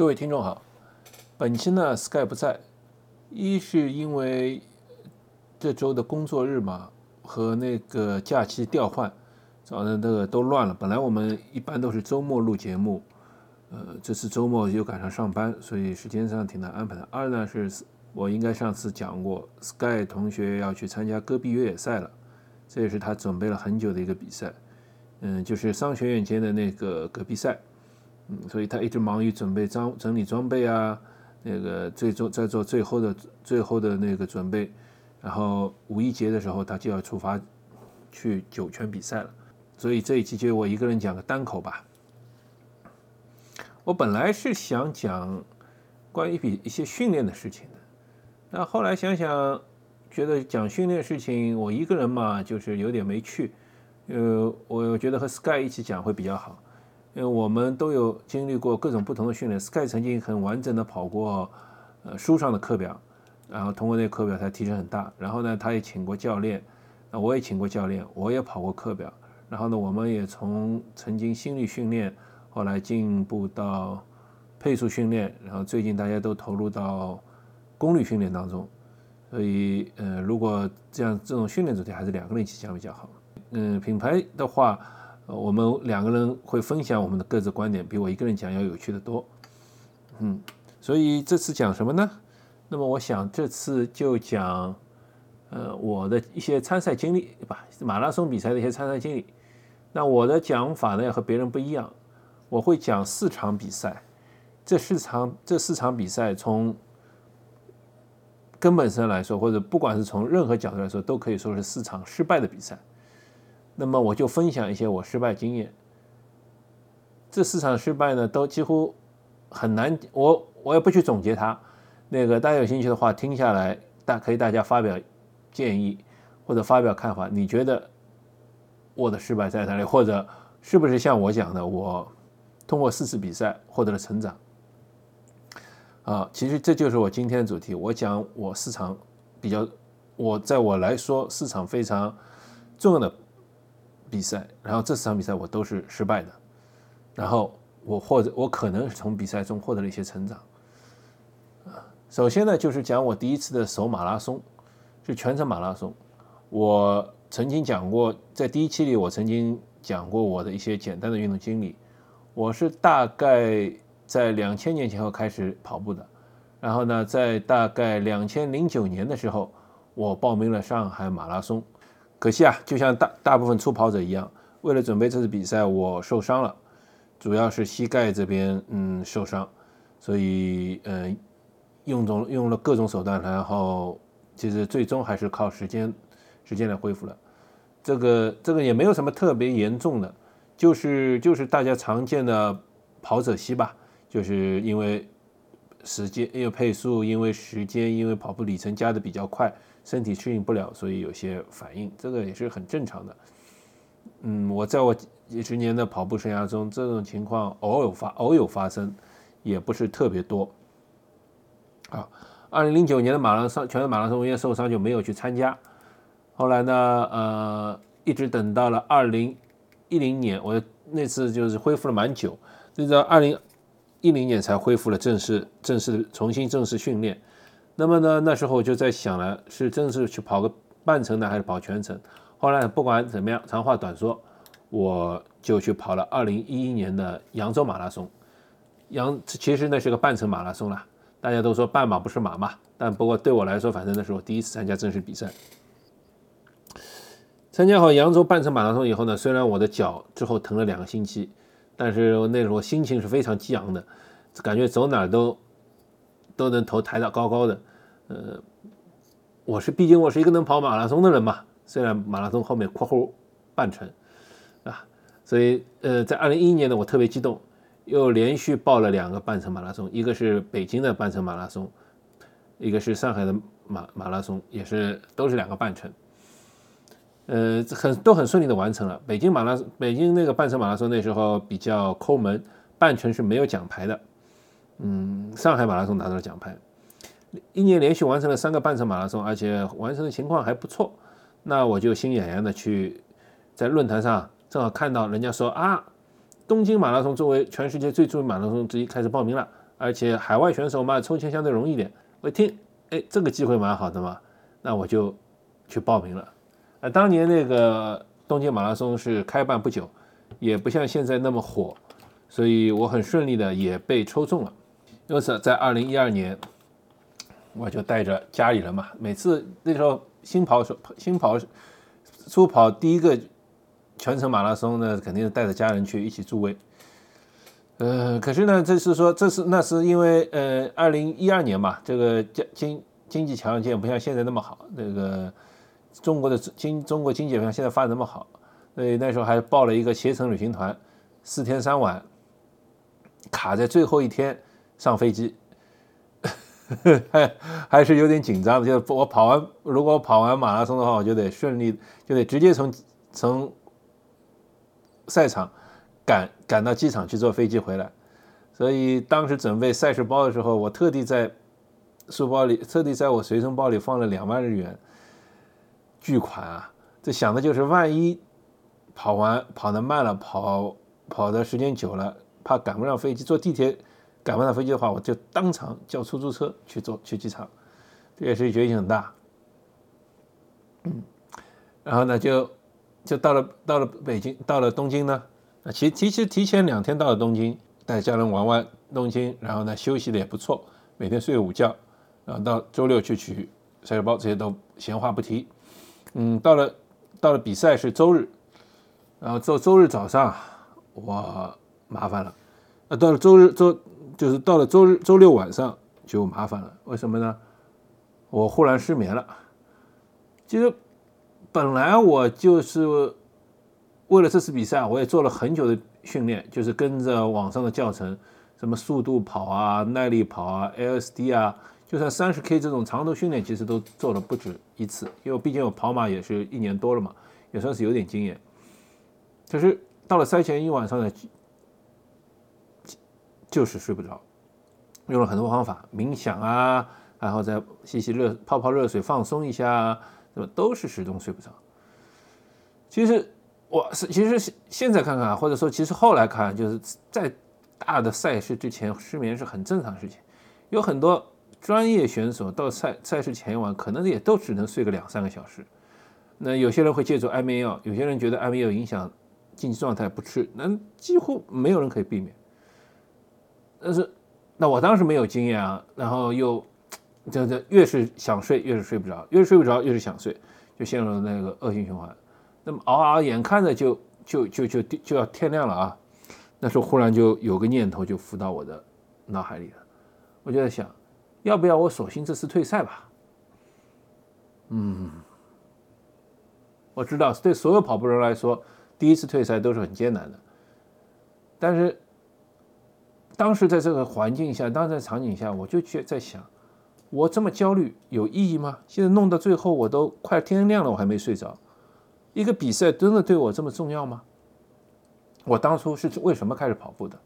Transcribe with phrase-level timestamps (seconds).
[0.00, 0.62] 各位听众好，
[1.36, 2.58] 本期呢 Sky 不在，
[3.28, 4.62] 一是因为
[5.58, 6.88] 这周的工作日嘛
[7.20, 9.12] 和那个假期调换，
[9.62, 10.72] 早上这个都乱了。
[10.72, 13.02] 本来我们一般都是周末录节目，
[13.70, 17.06] 呃，这次周末又赶上上班，所以时间上挺难安排的。
[17.10, 17.70] 二呢是
[18.14, 22.10] 我应该上次讲过，Sky 同学要去参加戈壁越野赛了，
[22.66, 24.50] 这也是他准备了很久的一个比赛，
[25.20, 27.60] 嗯，就是商学院间的那个戈壁赛。
[28.48, 31.00] 所以他一直忙于准备装整理装备啊，
[31.42, 34.70] 那个最终在做最后的最后的那个准备，
[35.20, 37.40] 然后五一节的时候他就要出发
[38.12, 39.30] 去酒泉比赛了，
[39.76, 41.84] 所以这一期就我一个人讲个单口吧。
[43.84, 45.42] 我本来是想讲
[46.12, 47.78] 关于比一些训练的事情的，
[48.50, 49.60] 那后来想想，
[50.10, 53.52] 觉得讲训练事情我一个人嘛，就是有点没趣，
[54.08, 56.62] 呃，我觉得和 Sky 一起讲会比较好。
[57.12, 61.50] 因为我们都有经历过各种不同的训练，Sky 曾经很完整的跑过，
[62.04, 63.00] 呃书上的课表，
[63.48, 65.12] 然后通过那课表他提升很大。
[65.18, 66.62] 然后呢，他也请过教练，
[67.10, 69.12] 那我也请过教练，我也跑过课表。
[69.48, 72.14] 然后呢，我们也从曾经心率训练，
[72.48, 74.00] 后来进步到
[74.60, 77.18] 配速训练，然后最近大家都投入到
[77.76, 78.68] 功率训练当中。
[79.32, 83.10] 所以，呃，如果这样这种训练主题还是两个人一起讲比较好。
[83.50, 84.78] 嗯，品牌的话。
[85.32, 89.24] 我们两个人会分享我们的各自观点，比我一个人讲要有趣的多。
[90.18, 90.40] 嗯，
[90.80, 92.10] 所以这次讲什么呢？
[92.68, 94.74] 那么我想这次就讲，
[95.50, 97.64] 呃，我的一些参赛经历，对吧？
[97.80, 99.26] 马拉松比赛的一些参赛经历。
[99.92, 101.90] 那我的讲法呢，和别人不一样。
[102.48, 104.02] 我会讲四场比赛，
[104.64, 106.74] 这四场这四场比赛从
[108.58, 112.78] 根本上来说，或者不管是从任何角度来说，都可以说是四场失败的比赛。
[113.74, 115.72] 那么我就分享一些我失败经验。
[117.30, 118.94] 这四场失败呢，都几乎
[119.48, 121.58] 很难，我我也不去总结它。
[122.08, 124.98] 那个大家有兴趣的话，听下来大可以大家发表
[125.52, 125.96] 建议
[126.44, 127.28] 或者发表看法。
[127.28, 127.88] 你觉得
[128.94, 129.84] 我的失败在哪里？
[129.84, 130.26] 或者
[130.60, 132.06] 是不是像我讲的，我
[132.66, 134.36] 通过四次比赛获得了成长？
[136.02, 137.76] 啊，其实这就是我今天的主题。
[137.76, 138.98] 我讲我四场
[139.40, 139.64] 比较，
[140.16, 142.12] 我在我来说四场非常
[142.76, 143.14] 重要的。
[144.10, 146.28] 比赛，然后这四场比赛我都是失败的，
[147.14, 150.38] 然后我或者我可能从比赛中获得了一些成长。
[151.66, 154.40] 啊，首先呢就是讲我第一次的首马拉松，
[155.06, 155.94] 是全程马拉松。
[156.48, 161.76] 我曾经讲过，在第一期里我曾经讲过我的一些简单的运动经历。
[162.34, 163.72] 我是大概
[164.06, 166.04] 在两千年前后开始跑步的，
[166.60, 169.52] 然后呢，在大概两千零九年的时候，
[169.94, 171.62] 我报名了上海马拉松。
[172.20, 176.54] 可惜啊，就像大大部分初跑者一样，为了准备这次比赛，我受伤了，
[177.18, 179.48] 主要是膝盖这边嗯受伤，
[179.98, 181.16] 所以嗯
[181.86, 183.98] 用种用了各种手段，然后
[184.36, 185.90] 其实最终还是靠时间
[186.44, 187.16] 时间来恢复了。
[187.82, 190.14] 这个这个也没有什么特别严重的，
[190.58, 192.54] 就是就是大家常见的
[193.00, 193.74] 跑者膝吧，
[194.10, 195.08] 就是因为
[195.84, 199.50] 时间因为配速，因为时间，因为跑步里程加的比较快。
[199.90, 203.16] 身体适应不了，所以有些反应，这个也是很正常的。
[204.20, 208.94] 嗯，我在我几十年的跑步生涯中，这种情况偶有发，偶有发生，
[209.42, 210.48] 也不是特别多。
[211.88, 212.08] 啊，
[212.50, 215.58] 二零零九年的马拉松，全马拉松因为受伤就没有去参加。
[216.36, 216.72] 后来呢，
[217.10, 219.36] 呃，一直等到了二零
[219.88, 222.38] 一零年，我那次就是恢复了蛮久，
[222.74, 223.36] 直到二零
[224.00, 227.20] 一零年才恢复了正式、正式重新正式训练。
[227.80, 230.52] 那么呢，那时候我就在想了，是正式去跑个
[230.84, 231.98] 半程呢，还是跑全程？
[232.36, 234.20] 后来不管怎么样，长话短说，
[234.68, 238.06] 我就去跑了2011年的扬州马拉松。
[238.90, 240.78] 扬其实那是个半程马拉松了，
[241.22, 245.32] 大家都说半马不是马嘛，但不过对我来说，反正那是我第一次参加正式比赛。
[247.50, 251.30] 参加好扬州半程马拉松以后呢，虽然我的脚之后疼了两个星期，
[251.78, 253.82] 但是那时候心情是非常激昂的，
[254.42, 255.38] 感觉走哪都
[256.36, 257.58] 都能头抬得高高的。
[258.10, 258.36] 呃，
[259.44, 263.08] 我是毕竟我是一个能跑马拉松的人嘛，虽然马拉松后面括弧
[263.54, 263.88] 半程
[264.64, 264.84] 啊，
[265.24, 267.40] 所以呃，在二零一一年呢，我特别激动，
[267.84, 271.70] 又连续报了两个半程马拉松，一个是北京的半程马拉松，
[272.58, 273.32] 一个是上海的
[273.68, 275.92] 马马拉松，也是都是两个半程，
[277.26, 279.00] 呃，很都很顺利的完成了。
[279.06, 282.42] 北京马拉松，北京那个半程马拉松那时候比较抠门，
[282.76, 284.00] 半程是没有奖牌的，
[284.78, 286.58] 嗯，上海马拉松拿到了奖牌。
[287.52, 290.92] 一年连续完成了三个半程马拉松，而且完成的情况还不错，
[291.42, 293.00] 那我就心痒痒的去
[293.54, 295.82] 在论坛上正好看到人家说啊，
[296.48, 299.46] 东京马拉松作为全世界最著名马拉松之一开始报名了
[299.78, 301.90] 而且海外选手嘛，抽签相对容易点。
[302.20, 302.54] 我一听，
[302.90, 304.18] 哎，这个机会蛮好的嘛，
[304.60, 305.14] 那我就
[305.68, 306.28] 去报名了。
[306.82, 309.88] 啊，当年那个东京马拉松是开办不久，
[310.38, 311.74] 也不像现在那么火，
[312.28, 314.52] 所以我很顺利的也被抽中了。
[315.06, 316.36] 因此，在二零一二年，
[317.54, 321.38] 我就带着家里人嘛，每次那时候新跑手新跑
[322.28, 323.18] 初跑第一个。
[324.02, 326.56] 全程马拉松呢，肯定是带着家人去一起助威。
[327.76, 335.30] 呃，可是呢，这是说，这是那是因为，呃，二零一二年嘛，这个经经经济条件不像现在那么好，那个
[336.00, 338.26] 中国的经中国经济不像现在发展那么好，
[338.74, 340.74] 所以那时候还报了一个携程旅行团，
[341.22, 342.02] 四天三晚，
[343.30, 344.34] 卡在最后一天
[344.78, 345.34] 上飞机，
[347.10, 347.34] 还
[347.68, 348.66] 还是有点紧张的。
[348.66, 352.72] 就是我跑完，如果跑完马拉松的话，我就得顺利，就得直接从
[353.12, 353.52] 从。
[355.08, 355.50] 赛场
[356.06, 357.90] 赶赶到机场去坐飞机回来，
[358.52, 361.28] 所以当时准备赛事包的时候，我特地在
[362.08, 364.78] 书包里，特地在我随身包里放了两万日元，
[366.00, 366.70] 巨款啊！
[367.02, 368.20] 这想的就是万一
[368.94, 370.76] 跑完跑得慢了，跑
[371.08, 373.76] 跑的时间久了，怕赶不上飞机，坐地铁
[374.30, 377.48] 赶不上飞机的话，我就当场叫出租车去坐去机场。
[378.16, 379.12] 这也是决心很大。
[380.84, 381.02] 嗯，
[381.82, 382.48] 然后呢就。
[383.02, 385.22] 就到了到了北京，到了东京呢，
[385.64, 390.62] 啊，其其实提前两天到了东京，带家人玩玩东京，然后呢休息的也不错，
[390.98, 391.74] 每天睡午觉，
[392.26, 393.48] 然后到周六去取
[393.84, 395.48] 赛事包，这些都闲话不提。
[396.12, 396.74] 嗯，到了
[397.22, 398.28] 到了比赛是周日，
[399.18, 400.36] 然后周周日早上
[400.92, 402.34] 我麻烦了，
[402.88, 403.80] 啊，到了周日周
[404.16, 405.76] 就是到了周日周六晚上
[406.06, 407.36] 就麻烦了，为什么呢？
[408.30, 409.26] 我忽然失眠了，
[410.46, 410.72] 其实。
[411.52, 412.86] 本来我就是
[414.06, 418.16] 为了这次比赛，我也做了很久的训练，就是跟着网上的教程，
[418.56, 421.52] 什么速度跑啊、耐力跑啊、LSD 啊，
[421.88, 425.10] 就算三十 K 这种长途训练，其实都做了不止一次。
[425.24, 427.12] 因为毕竟我跑马也是一年多了嘛，
[427.50, 428.40] 也算是有点经验。
[429.50, 429.76] 可是
[430.06, 431.10] 到了赛前一晚上呢，
[433.50, 434.20] 就是睡不着，
[435.08, 436.88] 用了很多方法，冥想啊，
[437.18, 439.98] 然后再洗洗热泡泡热水放松一下。
[440.32, 441.50] 那么都是始终睡不着。
[442.88, 443.28] 其实
[443.68, 446.80] 我是，其实现在看看，或者说其实后来看，就是
[447.10, 447.32] 在
[447.76, 450.20] 大的赛事之前失眠是很正常的事情。
[450.68, 451.26] 有很多
[451.60, 455.66] 专业选手到赛赛事前一晚，可能也都只能睡个两三个小时。
[456.38, 459.10] 那有些人会借助安眠药，有些人觉得安眠药影响
[459.56, 462.32] 竞技状态不吃，那几乎没有人可以避免。
[463.80, 464.08] 但是
[464.56, 466.64] 那我当时没有经验啊，然后又。
[467.30, 470.34] 这这越是想睡，越是睡不着，越是睡不着，越是想睡，
[470.76, 472.16] 就陷入了那个恶性循环。
[472.64, 475.96] 那么熬熬，眼看着就就就就就要天亮了啊！
[476.58, 478.82] 那时候忽然就有个念头就浮到我的
[479.26, 479.76] 脑海里了，
[480.42, 480.90] 我就在想，
[481.42, 483.08] 要不要我索性这次退赛吧？
[484.70, 485.10] 嗯，
[486.94, 488.60] 我知道对所有跑步人来说，
[488.98, 490.38] 第一次退赛都是很艰难的。
[491.58, 492.00] 但是
[493.40, 496.44] 当时在这个环境下，当时在场景下，我就觉在想。
[497.08, 498.76] 我这么焦虑有意义吗？
[498.86, 501.56] 现在弄到最后，我都快天亮了，我还没睡着。
[502.34, 504.20] 一个比赛真的对我这么重要吗？
[505.46, 507.18] 我当初是为什么开始跑步的？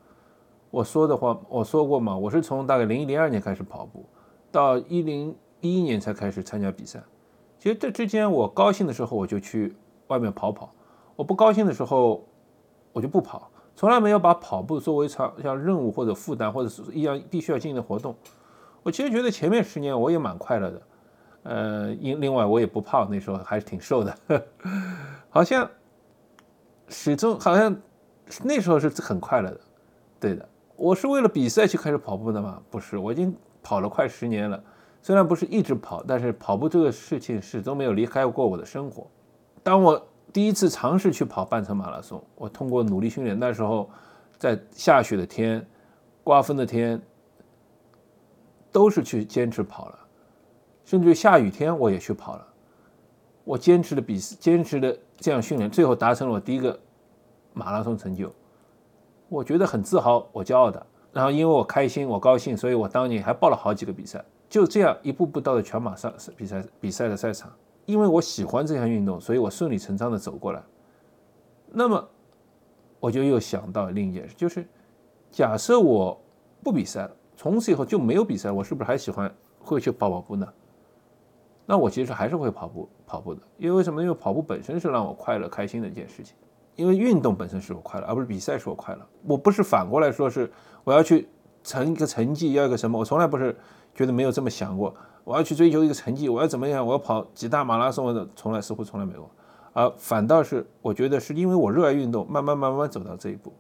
[0.71, 4.05] 我说的话，我说过嘛，我是从大概零一零二年开始跑步，
[4.53, 7.03] 到一零一一年才开始参加比赛。
[7.59, 9.75] 其实这之间，我高兴的时候我就去
[10.07, 10.73] 外面跑跑，
[11.17, 12.25] 我不高兴的时候
[12.93, 18.15] 我就不跑，从来没有把跑步作为一场像任务或者负担或者是一样必须要进行的活动。
[18.83, 20.83] 我其实觉得前面十年我也蛮快乐的，
[21.45, 24.17] 呃，因另外我也不胖，那时候还是挺瘦的，
[25.31, 25.69] 好像
[26.89, 27.75] 始终好像
[28.43, 29.61] 那时候是很快乐的，
[30.21, 30.49] 对的。
[30.77, 32.61] 我是为了比赛去开始跑步的吗？
[32.71, 34.63] 不是，我已经跑了快十年了，
[35.01, 39.07] 虽然不是一直跑，但是跑步这个事情始终没有离开过我的生活。
[39.63, 43.89] 当我第一次尝试去跑半程马拉松，我通过努力训练，那时候
[44.37, 45.67] 在下雪的天、
[46.23, 47.01] 刮风的天。
[48.73, 49.99] 都是去坚持跑了，
[50.85, 52.45] 甚至下雨天我也去跑了。
[53.45, 56.77] 我坚持的比坚持的这样训练，最后达成了我第一个
[57.53, 58.35] 马拉松成就，
[59.29, 60.87] 我觉得很自豪，我骄傲的。
[61.13, 67.53] 然后因为我开心，我高兴，所以我当年还报了好几个比赛，就这样一步步到了全马上比赛比赛的赛场。
[67.87, 70.63] 因为我喜欢这项运动，所以我顺理成章的走过来。
[71.71, 72.09] 那么
[73.01, 74.67] 我就又想到另一件事，就是
[75.31, 76.21] 假设我
[76.63, 77.11] 不比赛了。
[77.37, 80.47] 从此以后就没有比赛，我是不是还喜欢会去跑跑步呢？
[81.67, 84.01] 那我其实还是会跑步跑步的，因为为什么？
[84.01, 86.37] 因为跑步本身是让我快乐开心的一件事情，
[86.77, 89.01] 因为运动本身是我快乐，而不是比赛使我快乐。
[89.27, 90.49] 我不是反过来说是
[90.85, 91.29] 我要去
[91.65, 92.99] 成一个成绩，要一个什么？
[92.99, 93.57] 我从来不是
[93.95, 94.95] 觉得没有这么想过。
[95.25, 96.87] 我要去追求一个成绩，我要怎么样？
[96.87, 99.29] 我要跑几大马拉松我，从来似乎从来没有。
[99.73, 103.53] 而反倒是我觉得是因为我热爱运动，慢慢慢慢走到这一步。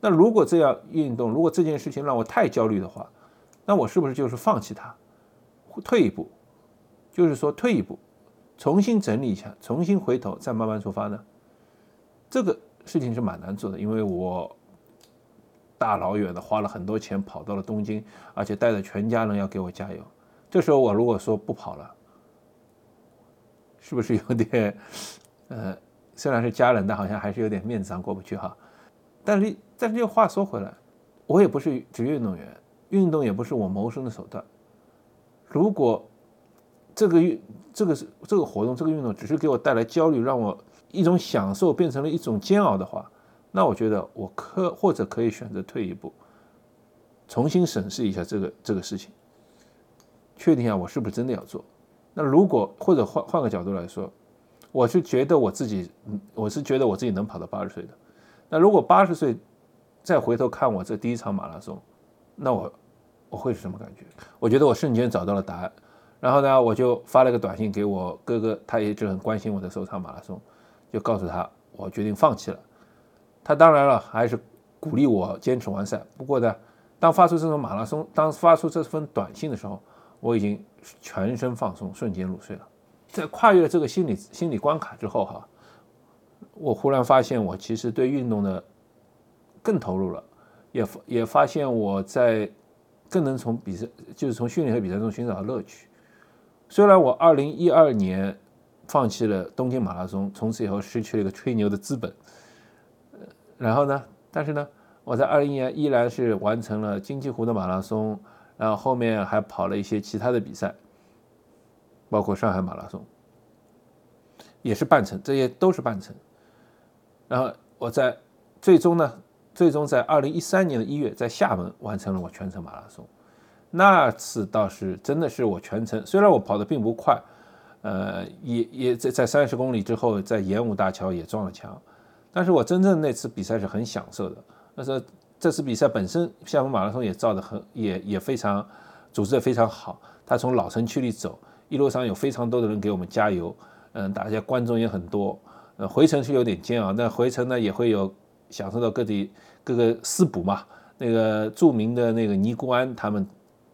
[0.00, 3.08] 那如果这样运动，如果这件事情让我太焦虑的话，
[3.66, 4.94] 那我是不是就是放弃它，
[5.84, 6.30] 退一步？
[7.12, 7.98] 就是说退一步，
[8.56, 11.20] 重新整理一下，重新回头再慢慢出发呢？
[12.30, 14.50] 这个事情是蛮难做的，因为我。
[15.76, 20.02] 大老远的花了很多钱跑到了东京，而且带着全家人要给我加油。
[20.50, 21.94] 这时候我如果说不跑了，
[23.78, 24.76] 是不是有点，
[25.48, 25.76] 呃，
[26.14, 28.56] 虽然是家人，但好像还是有点面子上过不去哈。
[29.24, 30.74] 但是但是这话说回来，
[31.26, 34.44] 我也不是职业运动员，运动也不是我谋生的手段。
[35.46, 36.04] 如果
[36.94, 37.40] 这个运
[37.72, 40.58] 这个是这个活动这个运动只是给我带来焦虑，让我
[40.90, 43.08] 一种享受变成了一种煎熬的话。
[43.52, 46.12] 那我觉得我可或者可以选择退一步，
[47.26, 49.10] 重新审视一下这个这个事情，
[50.40, 51.62] 确定一下我是不是真的要做。
[52.14, 54.10] 那如果或者换换个角度来说，
[54.72, 55.90] 我是觉得我自己，
[56.34, 57.90] 我是觉得我自己能跑到八十岁的。
[58.48, 59.36] 那如果八十岁
[60.02, 61.78] 再回头看我这第一场马拉松，
[62.34, 62.72] 那我
[63.28, 64.06] 我会是什么感觉？
[64.38, 65.70] 我觉得我瞬间找到了答案。
[66.18, 70.40] 然后呢，我就发了个短信给我哥哥，他也一直很关心我的首场马拉松，
[70.90, 72.58] 就告诉他我决定放弃了。
[73.44, 74.38] 他当然了，还是
[74.80, 76.02] 鼓励我坚持完赛。
[76.16, 76.54] 不过呢，
[76.98, 79.80] 当发出这种马拉松，当发出这封短信的时候，
[80.20, 80.62] 我已经
[81.00, 82.68] 全身放松，瞬间入睡了。
[83.08, 85.48] 在跨越了这个心理心理关卡之后，哈，
[86.54, 88.62] 我忽然发现我其实对运动的
[89.62, 90.22] 更投入了，
[90.72, 92.48] 也也发现我在
[93.08, 95.88] 更能从比赛，就是从训练和比赛中寻找乐趣。
[96.68, 98.38] 虽然我二零一二年
[98.86, 102.14] 放弃了东京马拉松，从此以后失去了一个吹牛的资本。
[103.58, 104.02] 然后呢？
[104.30, 104.68] 但是呢，
[105.02, 108.16] 我在二零年依然是完成了金鸡湖的马拉松，
[108.60, 110.74] 然后后面还跑了一些其他的比赛，
[112.10, 113.02] 包括上海马拉松，
[114.60, 116.14] 也是半程，这些都是半程。
[117.26, 118.14] 然后我在
[118.60, 119.18] 最终呢，
[119.54, 123.02] 最终在二零一三年的一月，在厦门完成了我全程马拉松。
[123.70, 127.18] 那次倒是真的是我全程，虽然我跑的并不快，
[127.80, 131.80] 呃，也也在在三十公里之后，在演武大桥也撞了墙。
[132.30, 134.36] 但是我真正那次比赛是很享受的。
[134.74, 135.00] 那时候
[135.40, 138.64] 这次比赛本身，厦门马拉松也造的很，也也非常
[139.10, 139.98] 组织的非常好。
[140.26, 141.38] 他从老城区里走，
[141.70, 143.56] 一路上有非常多的人给我们加油，
[143.92, 145.38] 嗯，大家观众也很多。
[145.78, 148.12] 呃，回程是有点煎熬，但回程呢也会有
[148.50, 149.32] 享受到各地
[149.64, 150.62] 各个私补嘛。
[150.98, 153.26] 那个著名的那个尼姑庵，他们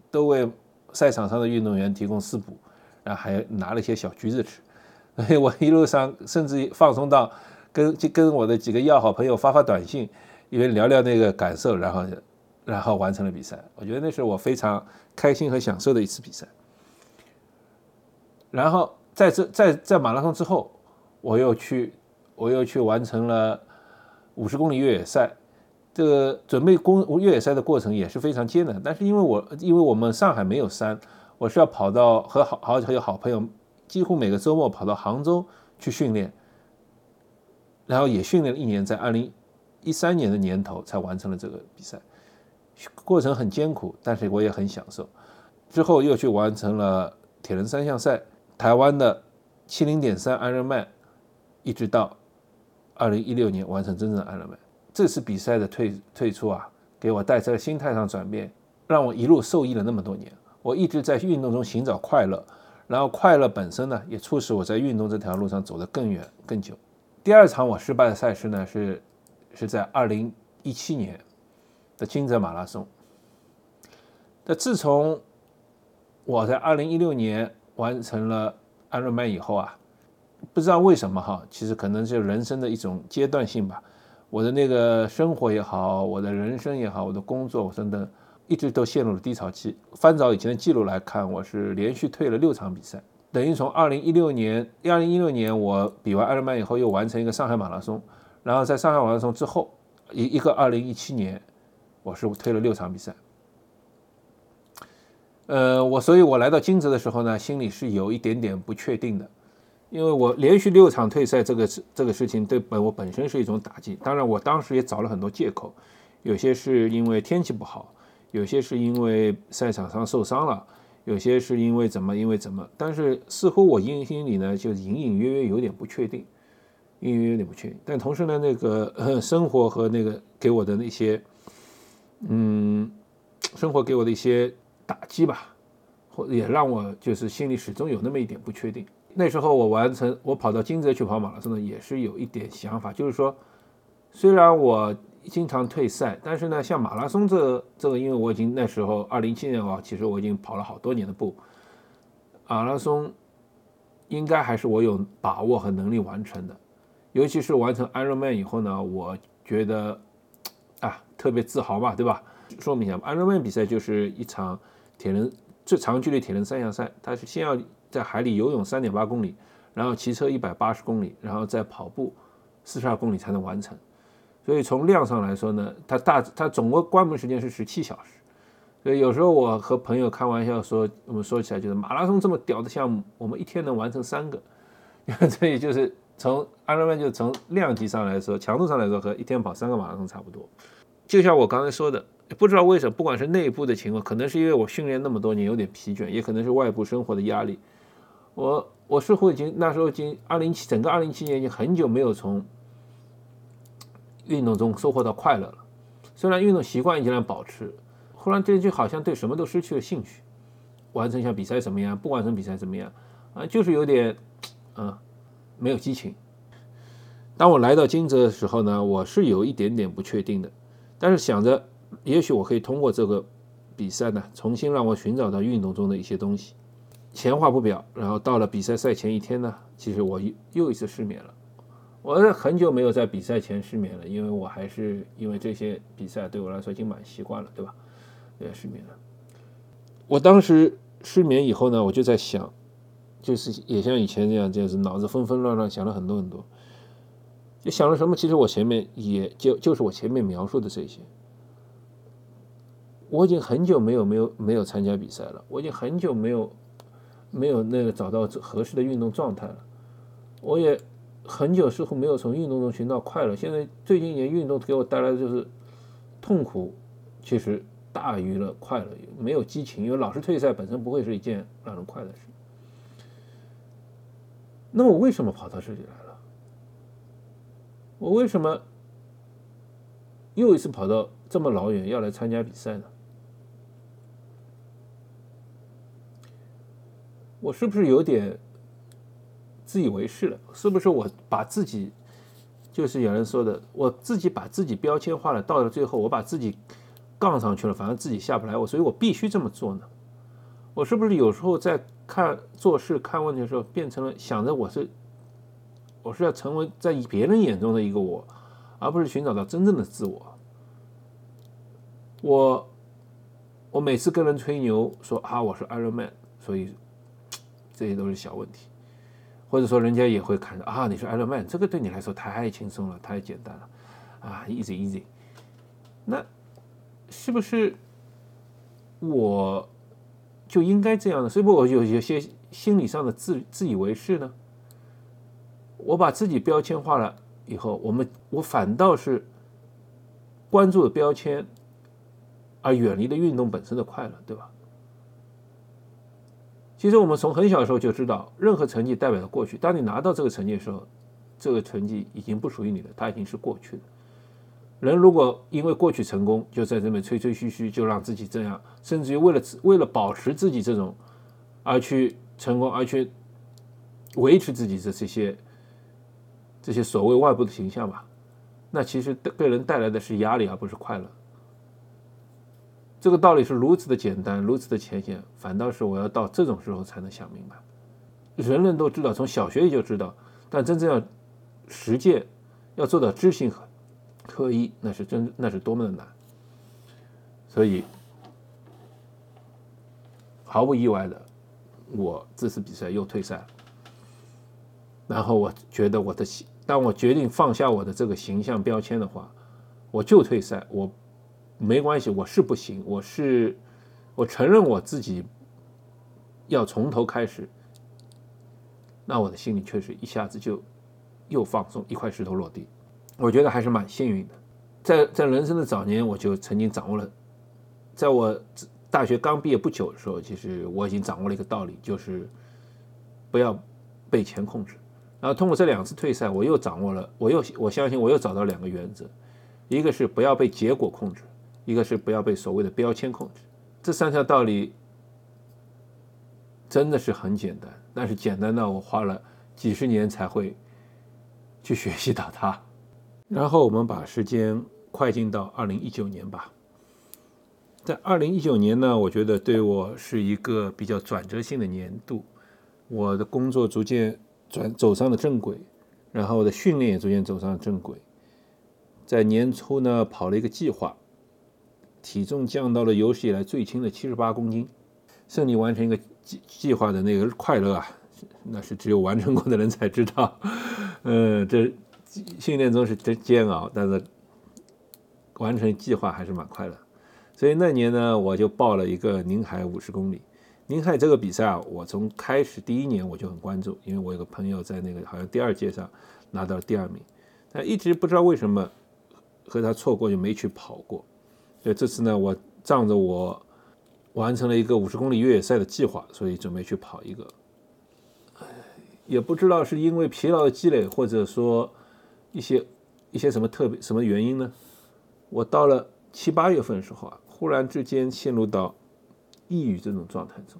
[0.09, 0.49] 都为
[0.93, 2.57] 赛场上的运动员提供私补，
[3.03, 4.63] 然后还拿了一些小橘子吃。
[5.17, 7.29] 所以我一路上甚至放松到。
[7.73, 10.09] 跟就跟我的几个要好朋友发发短信，
[10.49, 12.05] 因为聊聊那个感受，然后
[12.65, 13.62] 然后完成了比赛。
[13.75, 14.85] 我觉得那是我非常
[15.15, 16.47] 开心和享受的一次比赛。
[18.50, 20.71] 然后在这在在马拉松之后，
[21.21, 21.95] 我又去
[22.35, 23.61] 我又去完成了
[24.35, 25.31] 五十公里越野赛。
[25.93, 31.00] 这个准备公越野赛的过程也是非常艰难，但是因为我因为我们上海没有山，
[31.38, 33.43] 我是要跑到和好好几个好朋友，
[33.88, 35.43] 几乎每个周末跑到杭州
[35.79, 36.31] 去训练。
[37.87, 39.33] 然后也训练了一年，在二零
[39.87, 41.97] 一三年的年头才完成了这个比赛，
[43.05, 45.09] 过程很艰苦，但是我也很享受。
[45.71, 48.21] 之后又去完成了铁人三项赛，
[48.59, 49.23] 台湾的
[49.64, 50.87] 七零点三 Ironman，
[51.62, 52.16] 一直到
[52.95, 54.59] 二零一六年完成真正的 Ironman。
[54.93, 58.50] 这次比赛的退退出啊，给我带来了心态上转变，
[58.88, 60.33] 让我一路受益了那么多年。
[60.62, 62.45] 我一直在运动中寻找快乐，
[62.88, 66.75] 然后快乐本身呢，也促使我在运动这条路上走得更远更久。
[67.23, 69.00] 第二场我失败的赛事呢，是
[69.57, 70.33] 是在二零
[70.63, 71.19] 一七年
[71.97, 72.87] 的金泽马拉松。
[74.45, 75.21] 那自从
[76.25, 78.55] 我在二零一六年完成了
[78.91, 79.77] 安瑞曼以后啊，
[80.53, 83.83] 不知道为什么哈，其实可能是人生的一种阶段性吧。
[84.29, 88.09] 我的那个生活也好，我的人生也好，我的工作等等，
[88.47, 89.77] 一直都陷入了低潮期。
[89.95, 93.03] 翻找以前的记录来看，我是连续退了六场比赛。
[93.33, 98.03] 等于从二零一六年，二零一六年我比完艾尔曼以后，又完成一个上海马拉松，
[98.47, 99.69] 然后在上海马拉松之后，
[100.12, 101.43] 一一个二零一七年，
[102.05, 103.12] 我是推了六场比赛。
[105.47, 109.29] 呃，我所以，我来到金泽的时候呢，心里是有一点点不确定的，
[109.91, 113.99] 因为我连续六场退赛，这个这个事情对本我本身是一种打击。
[114.00, 115.75] 当然，我当时也找了很多借口，
[116.23, 117.93] 有些是因为天气不好，
[118.31, 120.65] 有些是因为赛场上受伤了。
[121.03, 126.25] 有些是因为怎么，因为怎么，但是似乎我心心里呢，就隐隐约约有点不确定，
[127.00, 127.79] 隐隐约约有点不确定。
[127.85, 131.23] 但同时呢，那个生活和那个给我的那些，
[132.29, 132.91] 嗯，
[133.55, 134.53] 生活给我的一些
[134.87, 135.55] 打击吧，
[136.11, 138.87] 或也让我就是心里始终有那么一点不确定。
[139.15, 143.35] 那时候我完成我跑到金泽去跑马拉松呢，也是有一点想法，就是说，
[144.12, 151.35] 虽然我经常退赛，但是呢，像马拉松这这个，因为我已经那时候二零一七年啊，其实我已经跑了好多年的步，
[152.47, 153.11] 马拉松
[154.09, 156.57] 应该还是我有把握和能力完成的。
[157.17, 159.99] 尤其是完成 Ironman 以后呢，我觉得
[160.81, 162.23] 啊特别自豪嘛，对吧？
[162.61, 164.59] 说明一下，Ironman 比赛就是一场
[164.99, 165.33] 铁人
[165.65, 167.57] 最长距离铁人三项赛，它是先要
[167.91, 169.35] 在海里游泳三点八公里，
[169.73, 172.15] 然后骑车一百八十公里，然后再跑步
[172.65, 173.75] 四十二公里才能完成。
[174.45, 178.21] 所以从量上来说呢，它大它总共关门时间是十七小时。
[178.83, 184.39] 所以有时候我和朋友开玩笑说，我们说起来就是马拉松这么屌的项目，我们一天能完成三个，
[185.31, 185.97] 所以就是。
[186.19, 190.49] 从二十八就从量级上来说，强度上来说，和一天跑三个马拉松差不多。
[191.07, 192.05] 就像我刚才说的，
[192.39, 197.59] 不知道为什么，不管是内部的情况，可能是因为我训练那么多年有点疲倦，也可能是外部生活的压力。
[198.35, 202.45] 我我似乎已经那时候已经二零七整个二零七年已经很久没有从
[204.27, 205.59] 运动中收获到快乐了。
[206.15, 207.73] 虽然运动习惯依然保持，
[208.15, 210.23] 忽然间就好像对什么都失去了兴趣。
[210.93, 211.97] 完成一下比赛怎么样？
[211.97, 212.91] 不完成比赛怎么样？
[213.35, 214.17] 啊，就是有点，
[214.77, 214.97] 嗯。
[215.59, 216.15] 没有激情。
[217.37, 220.51] 当我来到金泽的时候呢，我是有一点点不确定的，
[220.99, 221.63] 但是想着，
[222.03, 223.25] 也许我可以通过这个
[223.77, 226.55] 比赛呢，重新让我寻找到运动中的一些东西。
[227.13, 231.35] 闲话不表，然后到了比赛赛前一天呢，其实我又又一次失眠了。
[232.01, 237.75] 我是很久没有在比赛前失眠了，因为我还是因为这些比赛对我来说已经蛮习惯了，对吧？
[238.39, 238.95] 也失眠了。
[240.07, 242.53] 我当时失眠以后呢，我就在想。
[243.26, 246.45] 就是也像以前这样，就是脑子纷纷乱乱，想了很多很多。
[247.61, 248.14] 就想了什么？
[248.14, 251.00] 其实我前面也就就是我前面描述的这些。
[253.11, 256.52] 我已经很久没有没有没有参加比赛了，我已经很久没有
[257.33, 259.58] 没有那个找到合适的运动状态了。
[260.41, 260.78] 我也
[261.25, 263.34] 很久似乎没有从运动中寻到快乐。
[263.34, 265.45] 现在最近一年运动给我带来的就是
[266.21, 266.73] 痛苦，
[267.25, 269.84] 其实大于了快乐，没有激情。
[269.84, 272.21] 因为老是退赛本身不会是一件让人快乐的事。
[274.78, 276.19] 那我为什么跑到这里来了？
[277.99, 278.60] 我为什么
[280.34, 282.84] 又一次跑到这么老远要来参加比赛呢？
[287.41, 288.39] 我是不是有点
[289.65, 290.39] 自以为是了？
[290.52, 291.91] 是不是我把自己
[292.71, 295.43] 就是有人说的，我自己把自己标签化了？
[295.43, 296.58] 到了最后，我把自己
[297.19, 299.89] 杠上去了，反正自己下不来，我所以我必须这么做呢？
[300.75, 301.82] 我是不是有时候在？
[302.06, 304.88] 看做事、看问题的时候，变成了想着我是，
[306.02, 308.25] 我是要成为在别人眼中的一个我，
[308.78, 310.38] 而不是寻找到真正的自我。
[312.23, 312.69] 我，
[313.71, 316.75] 我每次跟人吹牛说啊，我是 Iron Man，所以
[317.75, 318.69] 这些都是小问题，
[319.50, 323.69] 或者说人家也会看到啊，你是 Iron Man，这个对你来说太轻松了，太简单了，
[324.21, 325.02] 啊，easy easy。
[326.04, 326.25] 那
[327.10, 327.75] 是不是
[329.00, 329.69] 我？
[330.49, 334.32] 就应该这样的，所以不我有有些心理上的自自以为是呢？
[335.78, 337.15] 我把自己标签化了
[337.47, 339.26] 以后，我们我反倒是
[340.50, 341.47] 关注了标签，
[342.63, 344.50] 而远离了运动本身的快乐，对吧？
[346.76, 349.56] 其实我们从很小的时候就知道，任何成绩代表着过去。
[349.56, 350.87] 当你拿到这个成绩的时候，
[351.39, 353.82] 这个成绩已经不属于你了，它已经是过去了。
[354.80, 360.95] 人如果因为过去成功，就在这边吹吹嘘嘘，就让自己这样，甚至于为了为了保持自己这种，
[361.62, 363.10] 而去成功，而去
[364.17, 365.36] 维持自己的这些
[366.60, 368.04] 这些所谓外部的形象吧，
[368.71, 371.04] 那其实给人带来的是压力，而不是快乐。
[373.00, 377.56] 这个道理是如此的简单，如此的浅显，反倒是我要到这种时候才能想明白。
[378.36, 380.15] 人人都知道，从小学也就知道，
[380.50, 381.02] 但真正要
[381.69, 382.26] 实践，
[382.75, 383.66] 要做到知行合。
[384.26, 386.06] 科一那是真，那是多么的难，
[387.49, 387.84] 所以
[390.45, 391.23] 毫不意外的，
[391.93, 393.47] 我这次比赛又退赛了。
[395.06, 399.30] 然后我觉得我的形，当我决定放下我的这个形象标签的话，
[399.91, 400.91] 我就退赛，我
[401.58, 403.56] 没关系，我是不行，我是
[404.15, 405.25] 我承认我自己
[406.49, 407.49] 要从头开始，
[409.04, 410.60] 那我的心里确实一下子就
[411.28, 412.67] 又放松，一块石头落地。
[413.17, 414.35] 我觉得还是蛮幸运的，
[414.83, 417.11] 在在人生的早年，我就曾经掌握了，
[417.95, 418.39] 在我
[418.91, 422.29] 大学刚毕业不久的时候，其实我已经掌握了一个道理，就是
[423.31, 423.59] 不要
[424.11, 424.75] 被钱控制。
[425.19, 429.07] 然后通过这两次退赛，我又掌握了，我又我相信我又找到两个原则，
[429.69, 431.23] 一个是不要被结果控制，
[431.65, 433.41] 一个是不要被所谓的标签控制。
[433.83, 434.75] 这三条道理
[436.69, 439.21] 真的是很简单，但是简单到我花了
[439.55, 440.55] 几十年才会
[441.63, 442.61] 去学习到它。
[443.28, 446.52] 然后我们把时间快进到二零一九年吧。
[447.84, 452.25] 在二零一九年呢，我觉得对我是一个比较转折性的年度，
[452.89, 455.58] 我的工作逐渐转走上了正轨，
[456.12, 457.97] 然后我的训练也逐渐走上了正轨。
[459.04, 460.97] 在年初呢，跑了一个计划，
[462.02, 464.69] 体重降到了有史以来最轻的七十八公斤。
[465.28, 467.86] 顺利完成一个计计划的那个快乐啊，
[468.45, 470.39] 那是只有完成过的人才知道。
[471.02, 471.73] 呃，这
[472.39, 474.02] 训练中是真煎熬，但是
[475.39, 476.79] 完成计划还是蛮快的。
[477.35, 480.23] 所以那年呢，我就报了一个宁海五十公里。
[480.69, 485.89] 宁海这个比赛啊，我从开始第一年我就很关注，因为我有个朋友在那个好像第二届上
[486.31, 487.00] 拿到了第二名，
[487.52, 488.69] 但一直不知道为什么
[489.47, 491.05] 和他错过就没去跑过。
[491.63, 493.41] 所以这次呢，我仗着我
[494.15, 497.26] 完成了一个五十公里越野赛的计划，所以准备去跑一个。
[499.07, 501.71] 也不知道是因为疲劳的积累，或者说
[502.37, 502.65] 一些
[503.11, 504.53] 一些什么特别什么原因呢？
[505.31, 507.21] 我到了七八月份的时候啊。
[507.39, 508.75] 忽然之间陷入到
[509.47, 510.59] 抑郁这种状态中，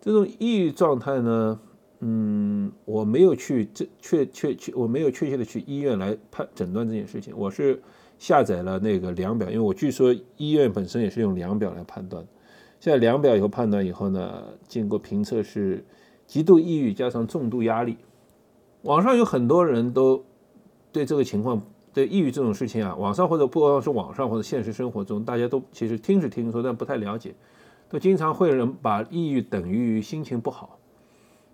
[0.00, 1.60] 这种抑郁状态呢，
[2.00, 7.82] 嗯，我没有去这确确确，我没有确切的去医院来判诊断这件事情，我是
[8.18, 12.26] 下载了那个量表，因为我据说医院本身也是用量表来判断。
[12.80, 15.84] 现在量表以后判断以后呢，经过评测是
[16.26, 17.98] 极度抑郁加上重度压力。
[18.88, 20.24] 网上有很多人都
[20.90, 21.60] 对这个情况。
[21.92, 27.34] 对抑郁这种事情啊，网上或者不光是网上或者现实生活中，大家都其实听是听说，但不太了解，
[27.88, 30.78] 都经常会有人把抑郁等于心情不好。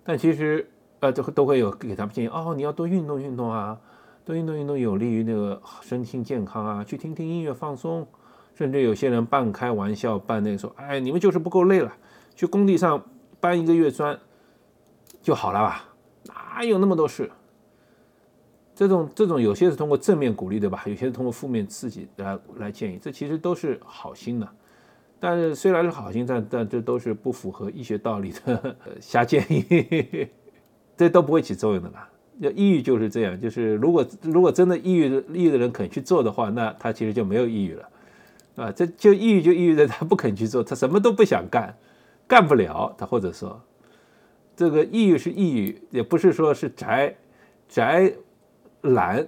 [0.03, 0.69] 但其实
[0.99, 3.79] 呃，都都会有给他们建议哦，你要多运动运动啊，
[4.23, 8.05] 多运动运动有利于那个身心健康啊，去听听音乐放松。
[8.53, 11.91] 甚至有些人半开玩笑半那个说，哎，你们就是不够累了，
[12.35, 13.03] 去工地上
[13.39, 14.19] 搬一个月砖
[15.23, 15.94] 就好了吧？
[16.55, 17.29] 哪有那么多事？
[18.73, 20.83] 这种这种有些是通过正面鼓励，对吧？
[20.85, 24.47] 有些是通过负面刺激来来建议，这其实都是好心的。
[25.19, 30.27] 但是虽然是好心，但但这都是不符合医学道理的瞎建议，
[30.95, 32.09] 这都不会起作用的啦。
[32.39, 37.89] 要抑郁就是这样，就是如果如果真的抑郁的抑郁的人肯去做的话，那他其实就没有抑郁了，
[38.55, 41.73] 啊，这就抑郁就抑郁在他不肯去做，他什么都不想干，
[42.27, 42.93] 干不了。
[42.97, 43.61] 他或者说，
[44.55, 47.15] 这个抑郁是抑郁，也不是说是宅
[47.67, 48.13] 宅。
[48.89, 49.27] 懒，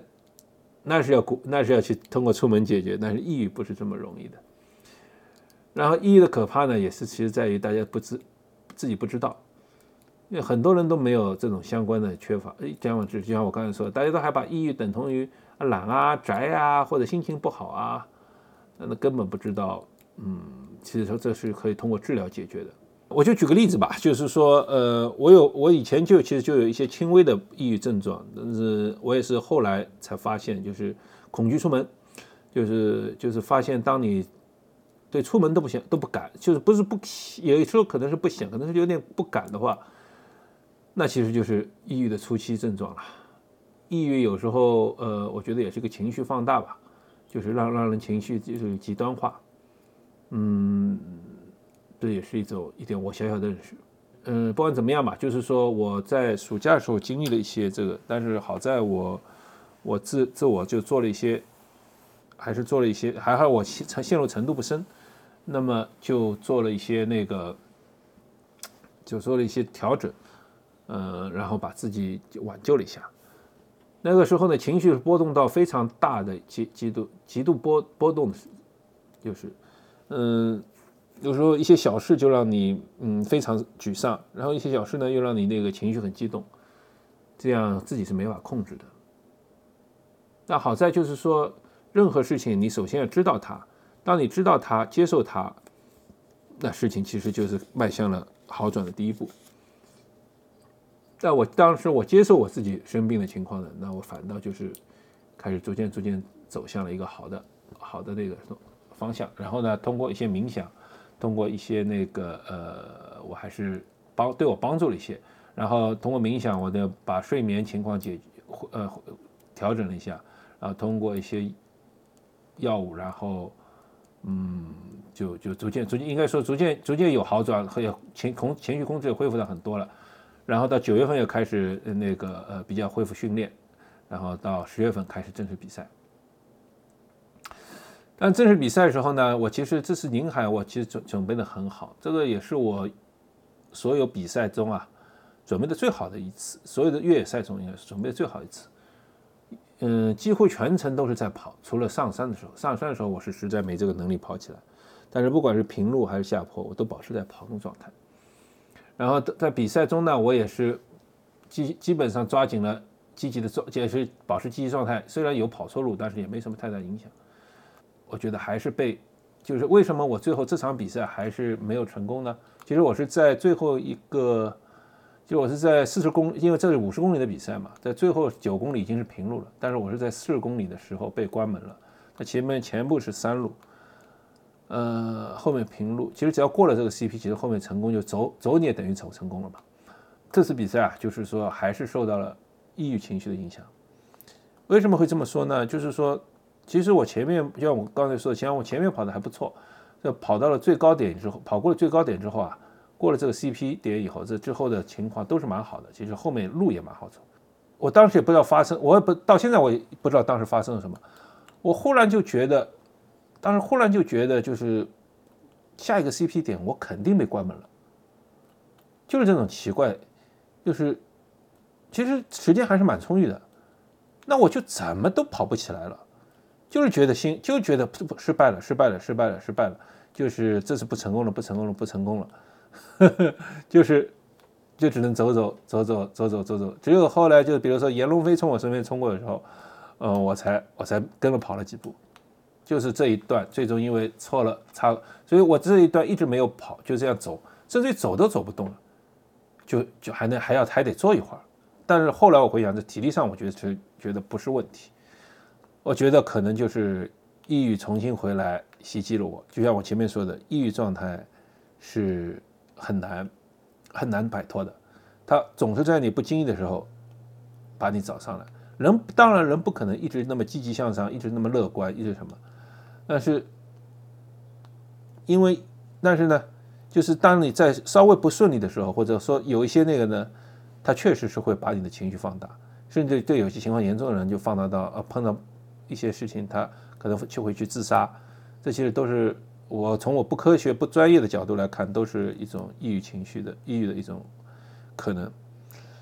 [0.84, 4.38] 那是要那是要去通过出门解决，但是抑郁不是这么容易的。
[5.74, 8.20] 然后抑郁的可怕呢，也是其实在于大家不知
[8.76, 9.36] 自己不知道，
[10.30, 12.56] 因为很多人都没有这种相关的缺乏。
[12.62, 18.08] 哎，这样就就像我刚才说的，大家都还把抑郁等同于懒啊、宅啊或者心情不好啊，
[18.78, 19.88] 那根本不知道，
[20.18, 20.40] 嗯，
[20.84, 22.70] 其实说这是可以通过治疗解决的。
[23.10, 30.96] 我就举个例子吧，就是说，呃，我有我以前就其实就有一些轻微的抑郁症状，但是我也是后来才发现，就是
[31.32, 31.88] 恐惧出门，
[32.52, 34.26] 就是就是发现当你
[35.10, 37.00] 对出门都不想都不敢，就是不是不
[37.42, 39.80] 有时候可能是不想，可能是有点不敢的话，
[40.94, 42.98] 那其实就是抑郁的初期症状了。
[43.88, 46.78] 抑郁有时候，呃，我觉得也是个情绪放大吧，
[47.26, 49.40] 就是让让人情绪就是极端化，
[50.32, 51.00] 嗯。
[52.00, 53.76] 这也是一种一点我小小的认识，
[54.26, 59.20] 嗯，不管怎么样吧，就是说我在暑假的时候经历了一些这个，但是好在我
[59.82, 61.42] 我自自我就做了一些，
[62.38, 64.86] 还是做了一些，还好我陷陷入程度不深，
[65.44, 67.56] 那么就做了一些那个，
[69.04, 70.14] 就做了一些调整，
[70.86, 73.10] 呃，然后把自己挽救了一下。
[74.04, 78.38] 那个时候呢，情绪波动到非常大的极极度极度波波动的，
[79.20, 79.52] 就是
[80.10, 80.64] 嗯。
[81.22, 86.44] 有时候一些小事就让你嗯非常沮丧，然后一些小事呢又让你那个情绪很激动，
[87.38, 88.86] 这样自己是没法控制的。
[90.46, 91.52] 那好在就是说，
[91.92, 93.60] 任何事情你首先要知道它，
[94.04, 95.54] 当你知道它、接受它，
[96.60, 99.28] 那事情其实就是迈向了好转的第一步。
[101.18, 104.72] 在我当时我接受我自己生病的情况呢，那我反倒就是
[105.36, 107.44] 开始逐渐逐渐走向了一个好的
[107.80, 108.36] 好的那个
[108.96, 110.72] 方向，然后呢通过一些冥想。
[111.20, 115.20] 通过一些那个呃，我还是帮对我帮助了一些，
[115.56, 118.24] 然后通过冥想，我的把睡眠情况解决
[118.72, 118.92] 呃
[119.56, 120.20] 调整了一下，
[120.60, 121.52] 然后通过一些
[122.58, 123.52] 药物，然后
[124.24, 124.74] 嗯，
[125.14, 127.82] 就就逐渐逐渐应该说逐渐逐渐有好转，和
[128.14, 129.90] 情控情绪控制也恢复的很多了，
[130.46, 133.52] 然后到九月份又开始那个呃比较恢复训练，
[134.08, 135.88] 然后到十月份开始正式比赛。
[138.20, 142.90] 但正式比赛的时候呢，我其实这次宁海我其实准准备的很好，这个也是我
[143.72, 144.88] 所有比赛中啊
[145.46, 148.68] 准备的最好的一次，所有的越野赛中应该是准备的最好一次。
[149.82, 154.58] 嗯，几乎全程都是在跑，除了上山的时候，上山的时候我是实在没这个能力跑起来。
[155.12, 157.90] 但是不管是平路还是下坡，我都保持在跑动状态。
[158.98, 160.80] 然后在比赛中呢，我也是
[161.48, 162.82] 基基本上抓紧了
[163.14, 165.04] 积极的状，也是保持积极状态。
[165.06, 167.08] 虽然有跑错路，但是也没什么太大影响。
[168.10, 169.00] 我觉得还是被，
[169.44, 172.38] 就是为什么我最后这场比赛还是没有成功呢？
[172.66, 174.56] 其实我是在最后一个，
[175.26, 181.78] 就我是在四十公，因为这是五十公里的比赛嘛，在最后九公里已经是平路了，但是我是在四十公里的时候被关门了。
[182.18, 183.54] 那前面全部是山路，
[184.70, 186.12] 呃，后面平路。
[186.14, 189.60] 其实只要过了这个 CP，其实后面成功就走走你也等于走成功了嘛。
[190.32, 192.36] 这次比赛啊，就是说还是受到了
[192.76, 193.64] 抑郁情绪的影响。
[194.68, 195.66] 为什么会这么说呢？
[195.66, 196.22] 就是说。
[196.68, 199.52] 其实我前面就像我刚才说的，像我前面跑的还不错，
[200.04, 202.60] 这跑到了最高点之后，跑过了最高点之后啊，
[202.98, 205.88] 过了这个 CP 点以后，这之后的情况都是蛮好的。
[205.94, 207.22] 其实后面路也蛮好走。
[207.78, 210.98] 我当时也不知道发生，我也不到现在我也不知道当时发生了什么。
[211.62, 212.68] 我忽然就觉得，
[213.40, 214.86] 当时忽然就觉得就是
[215.78, 217.64] 下一个 CP 点我肯定被关门了，
[219.08, 219.96] 就是这种奇怪，
[220.66, 221.00] 就是
[221.92, 223.42] 其实时间还是蛮充裕的，
[224.26, 225.98] 那我就怎么都跑不起来了。
[226.70, 229.80] 就是觉得心，就觉得失败了，失败了，失败了，失败了，
[230.14, 233.34] 就是这次不成功了，不成功了，不成功了，
[233.70, 234.12] 就是
[234.78, 236.74] 就只能走走走走走走走走。
[236.82, 239.44] 只有后来，就比如说严龙飞从我身边冲过的时候，
[240.00, 241.96] 嗯，我才我才跟着跑了几步。
[242.66, 244.94] 就是这一段，最终因为错了差，
[245.26, 248.74] 所以我这一段一直没有跑，就这样走，甚至走都走不动了，
[249.66, 251.40] 就就还能还要还得坐一会儿。
[251.86, 254.92] 但是后来我回想，这体力上我觉得是觉得不是问题。
[255.88, 257.10] 我觉得可能就是
[257.48, 261.26] 抑郁重新回来袭击了我，就像我前面说的，抑郁状态
[261.80, 262.44] 是
[262.76, 263.30] 很难
[263.94, 264.76] 很难摆脱的，
[265.26, 266.86] 它总是在你不经意的时候
[267.78, 268.46] 把你找上来。
[268.78, 272.38] 人当然人不可能一直那么积极向上，一直那么乐观，一直什么，
[273.08, 273.48] 但是
[275.26, 275.58] 因为
[276.02, 276.44] 但是呢，
[276.90, 280.28] 就是当你在稍微不顺利的时候，或者说有一些那个呢，
[280.84, 282.50] 它确实是会把你的情绪放大，
[282.90, 285.34] 甚至对有些情况严重的人就放大到呃碰到。
[285.88, 288.10] 一些事情，他可能就会去自杀，
[288.62, 289.36] 这些都是
[289.68, 294.26] 我从我不科学、不专业的角度来看，都是一种抑郁情绪的、抑郁的一种
[294.96, 295.32] 可能。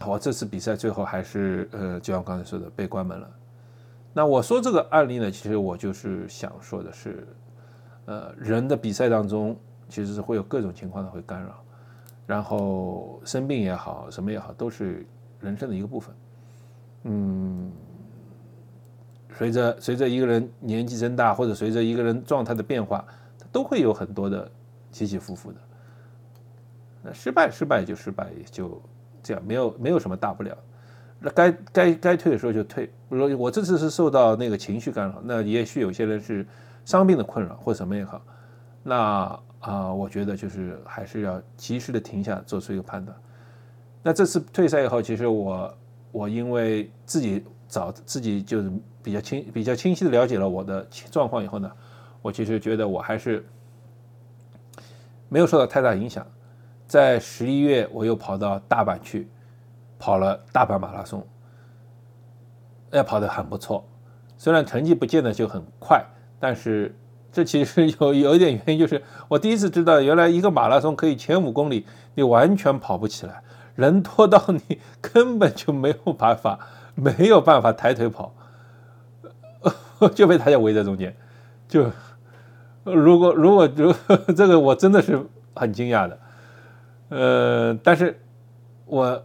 [0.06, 3.30] 我这次比赛最后还是呃，就像刚才说的，被关门了。
[4.14, 7.28] 那我说这个案例呢，其实我就是想说的是，
[8.06, 9.58] 呃，人的比赛当中
[9.90, 11.64] 其实是会有各种情况的会干扰，
[12.28, 15.06] 然后生病也好，什么也好，都是
[15.40, 16.16] 人生的一个部分。
[17.04, 17.72] 嗯。
[19.38, 23.06] 随着随着一个人年纪增大，或者随着一个人状态的变化，
[23.38, 24.50] 他都会有很多的
[24.92, 25.58] 起起伏伏的。
[27.04, 28.82] 那失败失败就失败，也就
[29.22, 30.58] 这样，没有没有什么大不了。
[31.20, 32.86] 那该该该退的时候就退。
[33.10, 36.48] 比如我这次是受到那个情绪干扰，那也许有些人是
[36.86, 38.22] 伤病的困扰或什么也好，
[38.84, 43.16] 那啊，我觉得就是还是要及时的停下，做出一个判断。
[44.02, 45.78] 那这次退赛以后，其实我
[46.12, 48.72] 我因为自己找自己就是。
[49.06, 51.72] 比较清比较清晰的了解了我的状况以后呢，
[52.24, 53.46] 我其实觉得我还是
[55.30, 56.26] 没有受到太大影响。
[56.88, 59.30] 在十一月，我又跑到大阪去
[60.00, 61.24] 跑了大阪马拉松，
[62.90, 63.88] 哎跑得很不错。
[64.38, 66.04] 虽然成绩不见得就很快，
[66.40, 66.96] 但是
[67.32, 73.44] 这其实有有一点原因，就是我第一次知道，原来一个马拉松可以前五公里你完全跑不起来，
[73.76, 76.60] 人多到你根本就没有办法
[76.96, 78.34] 没有办法抬腿跑。
[80.14, 81.16] 就被大家围在中间，
[81.68, 81.90] 就
[82.84, 83.94] 如果如果 如
[84.36, 85.20] 这个我真的是
[85.56, 86.20] 很惊讶的，
[87.10, 88.20] 呃，但是
[88.86, 89.24] 我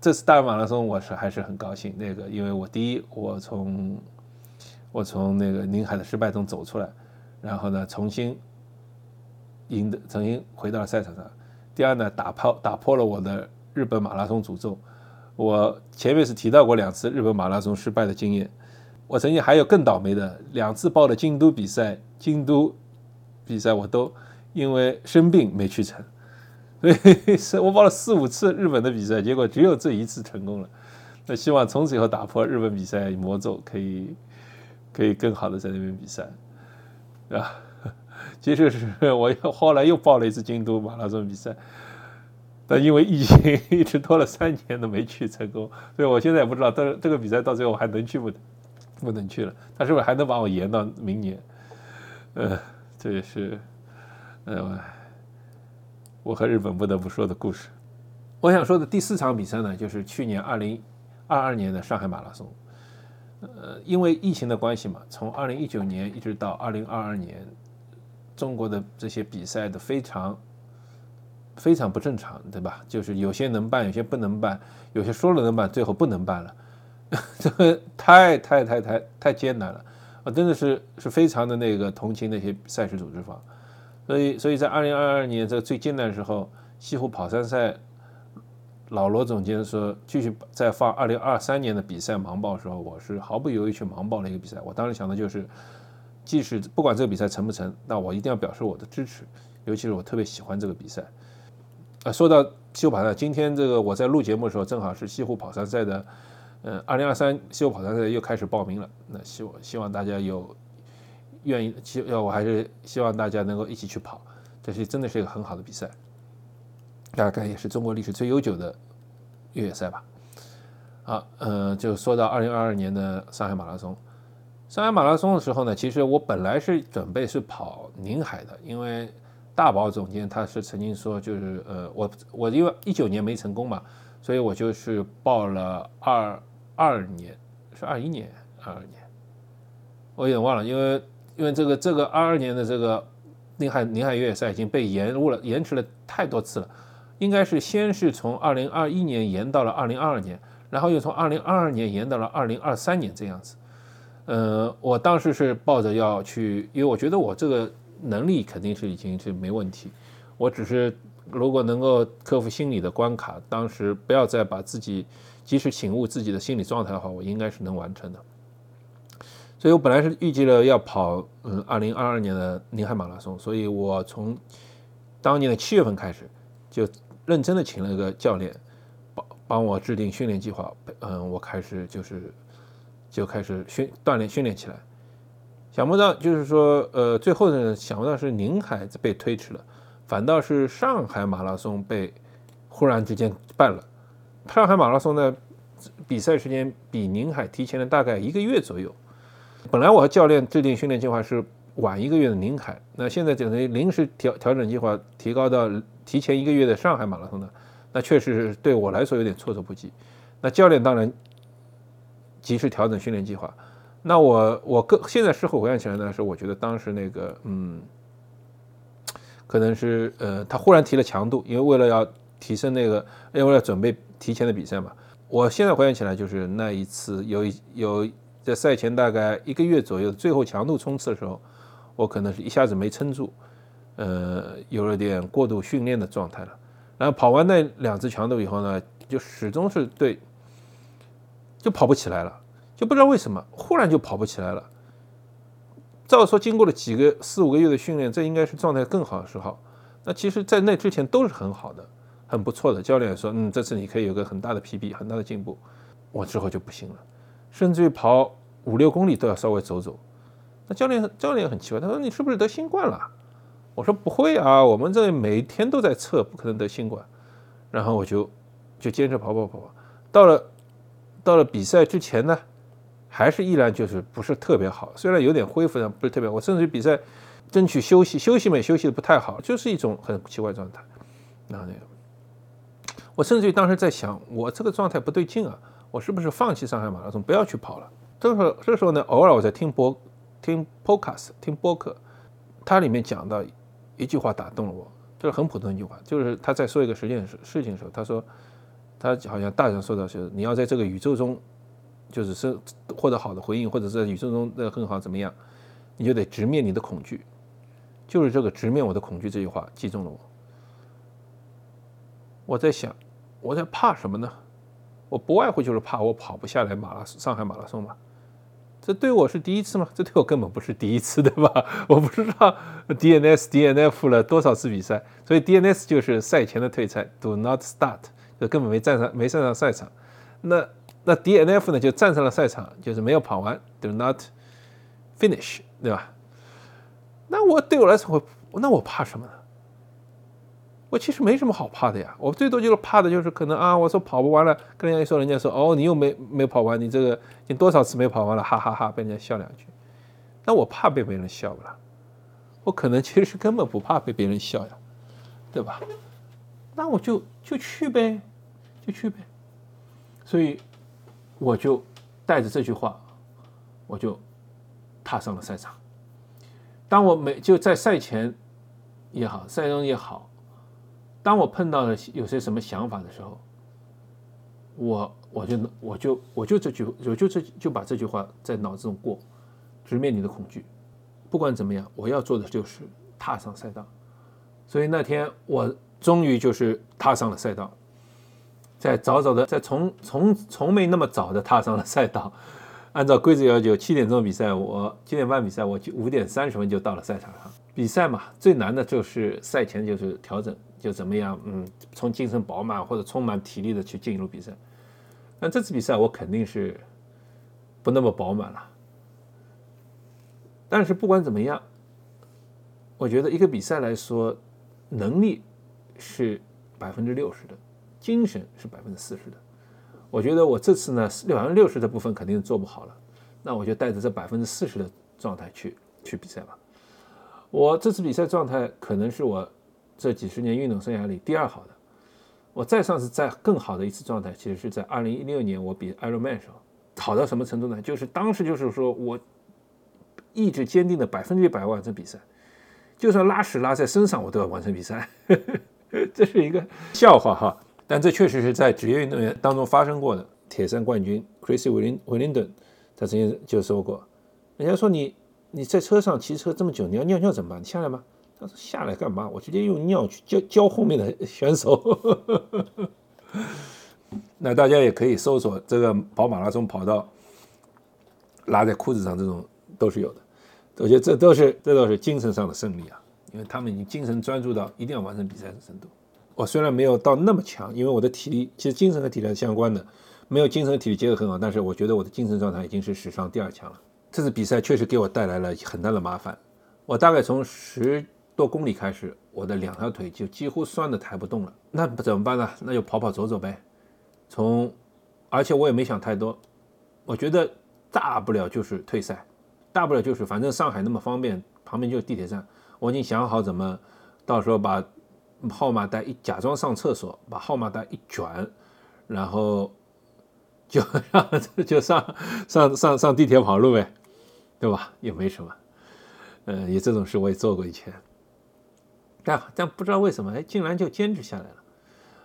[0.00, 3.96] 这次大马拉松我是还是很高兴，那个因为我第一我从
[4.92, 6.88] 我从那个宁海的失败中走出来，
[7.40, 8.36] 然后呢重新
[9.68, 11.24] 赢得重新回到了赛场上，
[11.74, 14.76] 第二呢打破打破了我的日本马拉松诅咒，
[15.36, 18.50] 我前面是提到过两次日本马拉松失败的经验。
[19.10, 22.72] 我曾经还有更倒霉的两次报的京都比赛，京都
[23.44, 24.12] 比赛我都
[24.52, 26.00] 因为生病没去成，
[26.80, 26.88] 所
[27.26, 30.68] 以是我报了四五次日本的比赛，结果只有这一次成功了。
[31.26, 34.14] 那希望从此以后打破日本比赛魔咒，可以
[34.92, 36.30] 可以更好的在那边比赛，
[37.30, 37.50] 啊，
[38.40, 41.56] 其实是我又后来又报了一次京都马拉松比赛，
[42.64, 48.38] 但因为疫情一直拖了三年都没去成功，所以我现在也不知道这这个比赛到最后还能去不能。
[49.04, 51.42] 不能去了，他是不是还能把我延到明年？
[52.34, 52.58] 呃，
[52.98, 53.58] 这也是
[54.44, 54.78] 呃
[56.22, 57.68] 我和日本不得不说的故事。
[58.40, 60.82] 我想说的第四场比赛呢，就是去年二零
[61.26, 62.46] 二二年的上海马拉松。
[63.40, 67.46] 呃，因为疫情的关系嘛，从二零一九年一直到二零二二年，
[68.36, 70.38] 中国的这些比赛的非常
[71.56, 72.84] 非常不正常，对吧？
[72.86, 74.60] 就是有些能办，有些不能办，
[74.92, 76.54] 有些说了能办，最后不能办了，
[77.38, 79.84] 这 个太太太太太艰难了，
[80.24, 83.40] 啊真的是是非常的那个同情那些赛事组织方，
[84.06, 87.76] 所以所以在二零二二年这个最艰难的时候，西湖跑山赛。
[88.90, 94.56] 老罗总监说，继续在放二零二三年的比赛盲报的时候，我是毫不犹豫去盲报了一个比赛。
[94.64, 95.48] 我当时想的就是，
[96.24, 99.22] 即使不管这个比赛成不成，那我一定要表示我的支持，
[99.64, 101.04] 尤其是我特别喜欢这个比赛。
[102.02, 106.04] 啊，说到西湖跑山，今天这个我在录节目的时候，正好是西湖跑山赛的，
[106.62, 108.88] 嗯，二零二三西湖跑山赛又开始报名了。
[109.06, 110.54] 那希望希望大家有
[111.44, 114.20] 愿意，希要我还是希望大家能够一起去跑，
[114.62, 115.90] 这是真的是一个很好的比赛。
[117.12, 118.74] 大概也是中国历史最悠久的
[119.54, 120.04] 越野赛吧。
[121.02, 123.96] 好，呃，就说到二零二二年的上海马拉松。
[124.68, 129.12] 上海马拉松的时候呢，其实我本来是准备是跑宁海的，因为
[129.54, 133.82] 大宝总监他是曾经说，就是呃，我我因为一九年没成功嘛，
[134.22, 136.40] 所以我就是报了二
[136.80, 137.36] 二年，
[137.78, 138.32] 是二一年，
[138.64, 139.02] 二二年，
[140.14, 141.02] 我有点忘了，因为
[141.36, 143.06] 因为这个这个二二年的这个
[143.58, 146.70] 宁海宁海越野赛已经被延误了，延迟了太多次了。
[147.18, 150.40] 应该是先是从二零二一年延到了二零二二年，
[150.70, 153.56] 然后又从二零二二年延到了二零二三年这样子。
[154.24, 159.90] 呃，我当时是抱着要去，因为我觉得我这个能力肯定是已经是没问题，
[160.38, 160.96] 我只是
[161.30, 165.04] 如果能够克服心理的关卡，当时不要再把自己
[165.50, 168.20] 及时醒悟自己的心理状态的话，我应该是能完成的。
[169.58, 174.38] 所以我本来是预计了要跑嗯二零二二年的宁海马拉松，所以我从
[175.20, 176.30] 当年的七月份开始
[176.70, 176.88] 就。
[177.26, 178.52] 认真的请了一个教练，
[179.14, 180.72] 帮帮我制定训练计划。
[181.00, 182.32] 嗯，我开始就是
[183.08, 184.74] 就开始训锻炼训练起来。
[185.70, 189.64] 想不到就是说，呃，最后呢，想不到是宁海被推迟了，
[190.08, 192.12] 反倒是上海马拉松被
[192.68, 193.84] 忽然之间办了。
[194.52, 195.34] 上海马拉松的
[196.08, 198.92] 比赛时间比宁海提前了大概一个月左右。
[199.70, 201.44] 本来我和教练制定训练计划是
[201.76, 205.70] 晚一个月的宁海，那现在等于临时调调整计划，提高到。
[206.02, 207.48] 提前一个月的上海马拉松呢，
[207.92, 209.92] 那确实是对我来说有点措手不及。
[210.40, 211.12] 那教练当然
[212.42, 213.54] 及时调整训练计划。
[214.02, 217.80] 那我我个现在事后回想起来呢，是我觉得当时那个嗯，
[219.46, 222.04] 可能是呃他忽然提了强度，因为为了要
[222.40, 224.90] 提升那个，因为要准备提前的比赛嘛。
[225.28, 228.08] 我现在回想起来，就是那一次有有
[228.42, 231.40] 在赛前大概一个月左右最后强度冲刺的时候，
[231.94, 233.32] 我可能是一下子没撑住。
[233.96, 236.56] 呃，有了点过度训练的状态了，
[236.96, 240.18] 然后跑完那两次强度以后呢，就始终是对，
[241.58, 242.40] 就跑不起来了，
[242.74, 244.64] 就不知道为什么，忽然就跑不起来了。
[246.08, 249.58] 照说经过了几个四五个月的训练，这应该是状态更好的时候。
[250.02, 251.86] 那其实，在那之前都是很好的，
[252.30, 252.80] 很不错的。
[252.80, 255.58] 教练说，嗯，这次你可以有个很大的 PB，很大的进步。
[256.12, 256.96] 我之后就不行了，
[257.50, 258.32] 甚至于跑
[258.64, 259.98] 五六公里都要稍微走走。
[260.68, 263.00] 那教练教练也很奇怪，他说你是不是得新冠了？
[263.74, 267.04] 我说不会啊，我们这里每天都在测，不可能得新冠。
[267.70, 268.28] 然后我就
[268.78, 269.74] 就坚持跑跑跑跑，
[270.12, 270.44] 到了
[271.22, 272.38] 到了比赛之前呢，
[273.08, 274.92] 还是依然就是不是特别好。
[274.96, 276.98] 虽然有点恢复但不是特别好，我甚至于比赛
[277.50, 280.82] 争取休息，休息也休息的不太好，就是一种很奇怪状态。
[281.46, 281.80] 然后那个，
[283.20, 285.58] 我甚至于当时在想，我这个状态不对劲啊，
[285.90, 287.92] 我是不是放弃上海马拉松，不要去跑了？
[288.18, 289.94] 这时候这时候呢，偶尔我在听播
[290.40, 291.94] 听 podcast 听播客，
[292.64, 293.44] 它里面讲到。
[293.98, 298.24] 一句话打动了我，就是很普通一句话，就是他在说一个实件事事情的时候，他说，
[298.98, 301.38] 他好像大人说到是，你要在这个宇宙中，
[302.10, 302.58] 就是是
[302.96, 305.30] 获得好的回应，或者在宇宙中的很好怎么样，
[305.98, 307.26] 你就得直面你的恐惧，
[308.08, 310.18] 就是这个直面我的恐惧这句话击中了我。
[312.46, 312.96] 我在想，
[313.40, 314.30] 我在怕什么呢？
[315.08, 317.96] 我不外乎就是怕我跑不下来马拉松，上海马拉松嘛。
[318.80, 319.88] 这对我是第一次吗？
[319.94, 321.64] 这对我根本不是第一次， 对吧？
[321.88, 322.56] 我不知道
[322.88, 327.98] DNS DNF 了多少次比赛，所以 DNS 就是赛前的退赛，Do not start，
[328.40, 329.90] 就根本没站上，没上上赛场。
[330.40, 330.66] 那
[331.04, 334.22] 那 DNF 呢，就站上了赛场，就是没有跑完，Do not
[335.18, 336.10] finish，对吧？
[337.28, 339.32] 那我对我来说，我那我怕什么呢？
[340.90, 349.64] 我其实没什么好怕的呀，我最多就是怕的就是可能啊，我说跑不完了，跟人家一说，人家说哦，你又没没跑完，你这个你多少次没跑完了，哈哈哈，被人家笑两句。
[350.44, 351.76] 那我怕被别人笑不啦？
[352.64, 354.76] 我可能其实根本不怕被别人笑呀，
[355.52, 355.80] 对吧？
[356.74, 358.20] 那我就就去呗，
[358.86, 359.18] 就去呗。
[360.24, 360.60] 所以
[361.38, 361.82] 我就
[362.24, 362.98] 带着这句话，
[363.86, 364.18] 我就
[365.02, 365.74] 踏上了赛场。
[366.88, 368.32] 当我每就在赛前
[369.12, 370.29] 也好，赛中也好，
[371.22, 373.40] 当我碰到了有些什么想法的时候，
[374.76, 379.18] 我我就我就我就这句我就这就把这句话在脑子中过，
[379.84, 380.64] 直面你的恐惧。
[381.28, 382.80] 不管怎么样，我要做的就是
[383.18, 383.86] 踏上赛道。
[384.66, 387.70] 所以那天我终于就是踏上了赛道，
[388.78, 392.32] 在早早的在从从从没那么早的踏上了赛道。
[392.92, 397.48] 按照规则要求，七点钟比赛，我七点半比赛，我就五点三十分就到了赛场上。
[397.72, 404.52] 比赛嘛，最难的就是赛前就是调整，就怎么样，嗯，从精神饱满或者充满体力的去进入比赛。
[405.38, 406.80] 那这次比赛我肯定是
[407.82, 408.68] 不那么饱满了。
[410.68, 411.60] 但是不管怎么样，
[412.96, 414.36] 我觉得一个比赛来说，
[414.88, 415.42] 能力
[415.98, 416.40] 是
[416.78, 417.54] 百分之六十的，
[417.98, 419.36] 精神是百分之四十的。
[420.10, 422.96] 我觉得我这次呢，百分之六十的部分肯定做不好了，
[423.42, 426.56] 那我就带着这百分之四十的状态去去比赛吧。
[427.50, 429.50] 我这次比赛状态可能是我
[430.00, 431.68] 这几十年运动生涯里第二好的。
[432.52, 436.54] 我再上次在更好的一次状态，其实是在二零一六年我比 Ironman 时候，
[436.96, 437.80] 好到什么程度呢？
[437.80, 439.16] 就是当时就是说我。
[440.32, 442.16] 意志坚定的百分之一百完成比赛，
[442.96, 445.08] 就算拉屎拉在身上，我都要完成比赛。
[446.14, 450.24] 这是一个笑话哈，但这确实是在职业运动员当中发生过的。
[450.48, 451.68] 铁三冠军 Chrissy
[452.06, 452.48] Willingdon
[452.96, 454.06] 他曾经就说过
[454.56, 455.16] ：“人家说你
[455.50, 457.60] 你在车上骑车这么久，你要尿尿怎么办？
[457.60, 458.04] 你下来吗？”
[458.40, 459.28] 他说：“下来干嘛？
[459.28, 461.80] 我直接用尿去浇浇后面的选手。
[464.38, 467.08] ”那大家也可以搜索这个跑马拉松跑道
[468.46, 469.44] 拉在裤子上这种。
[469.78, 470.20] 都是有的，
[470.76, 473.00] 我觉得这都是这都是精神上的胜利啊，
[473.32, 475.88] 因为他们已经精神专注到一定要完成比赛的程度。
[476.34, 479.82] 我虽然没有到那么强，因为我的体力其实精神和体力是相关的，
[480.28, 483.80] 没有精神体力结合很好，但是我觉得我的精神状态已经是史上第二强了。
[484.12, 486.36] 这次比赛确实给我带来了很大的麻烦，
[486.84, 488.04] 我大概从十
[488.40, 491.52] 多公里开始，我的两条腿就几乎酸的抬不动了。
[491.70, 492.48] 那怎么办呢？
[492.60, 493.62] 那就跑跑走走呗。
[494.30, 494.72] 从，
[495.28, 496.38] 而且我也没想太多，
[497.04, 497.46] 我觉得
[497.90, 499.22] 大不了就是退赛。
[499.72, 502.42] 大不了就是，反正上海那么方便，旁边就是地铁站。
[502.78, 503.78] 我已经想好怎么，
[504.24, 504.82] 到时候把
[505.50, 508.50] 号码带一假装上厕所，把号码带一卷，
[509.06, 509.70] 然后
[510.66, 510.80] 就
[511.12, 511.30] 让
[511.66, 512.14] 就上
[512.48, 513.92] 上上上地铁跑路呗，
[514.58, 514.90] 对吧？
[515.02, 515.54] 也没什么，
[516.46, 517.92] 嗯，也这种事我也做过以前。
[519.30, 521.56] 但但不知道为什么，哎，竟然就坚持下来了。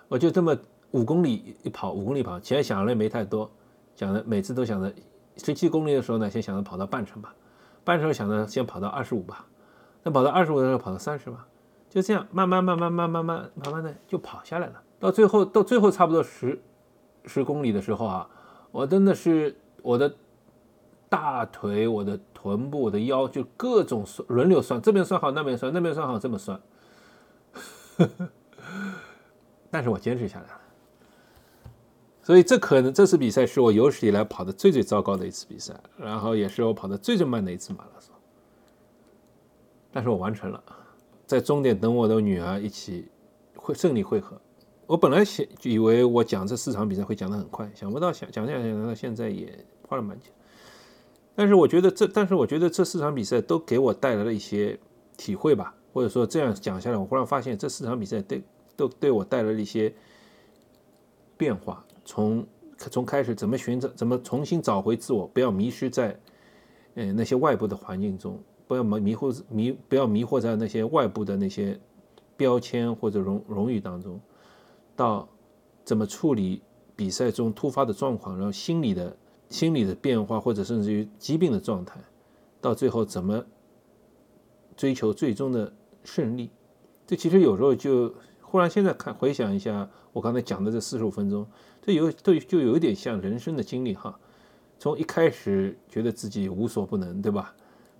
[0.07, 0.57] 我就这么
[0.91, 3.49] 五公里一跑，五公里跑，其实想的也没太多，
[3.95, 4.91] 想的每次都想着。
[5.37, 7.35] 十七公里的时候呢，先想着跑到半程吧，
[7.83, 9.45] 半程想着先跑到二十五吧，
[10.01, 11.45] 那跑到二十五的时候跑到三十吧，
[11.89, 14.81] 就这样慢慢慢慢慢慢慢慢慢的就跑下来了。
[14.97, 16.57] 到最后到最后差不多十
[17.25, 18.29] 十公里的时候啊，
[18.71, 20.15] 我真的是我的
[21.09, 26.57] 大腿、我的臀部、我的腰就各种轮流酸，这边酸好，那边酸，那边酸好，这么酸，
[29.71, 30.61] 但是我坚持下来了。
[32.21, 38.15] 所以这可能这次比赛是我有史以来跑的最最糟糕的一次比赛，然后也是我跑的最最慢的一次马拉松。
[39.91, 40.63] 但是我完成了，
[41.27, 43.07] 在终点等我的女儿一起
[43.55, 44.35] 会胜利汇合。
[44.87, 50.31] 我本来想以为我讲这四场比赛会讲得很快，想不到想讲讲讲到现在也花了蛮久。
[51.35, 54.79] 但是我觉得这，但是我觉得这四场比赛都给我带来了一些
[55.15, 58.43] 体会吧，或者说这样讲下来，我忽然发现这四场比赛对
[58.75, 59.95] 都对我带来了一些
[61.37, 61.85] 变化。
[62.03, 62.45] 从
[62.77, 66.19] 从开始怎么寻找，怎么重新找回自我，不要迷失在，
[66.95, 68.37] 呃那些外部的环境中，
[68.67, 71.79] 不要迷迷惑迷，不要迷惑在那些外部的那些
[72.35, 74.19] 标签或者荣荣誉当中，
[74.97, 75.25] 到
[75.85, 76.61] 怎么处理
[76.93, 79.15] 比赛中突发的状况，然后心理的
[79.47, 82.01] 心理的变化，或者甚至于疾病的状态，
[82.59, 83.41] 到最后怎么
[84.75, 85.71] 追求最终的
[86.05, 86.49] 胜利，
[87.05, 88.13] 这其实有时候就。
[88.47, 91.45] 忽然现在看回想一下，我刚才讲的这四十五分钟，
[91.81, 94.17] 这有对就有一点像人生的经历哈。
[94.79, 97.53] 从一开始觉得自己无所不能，对吧？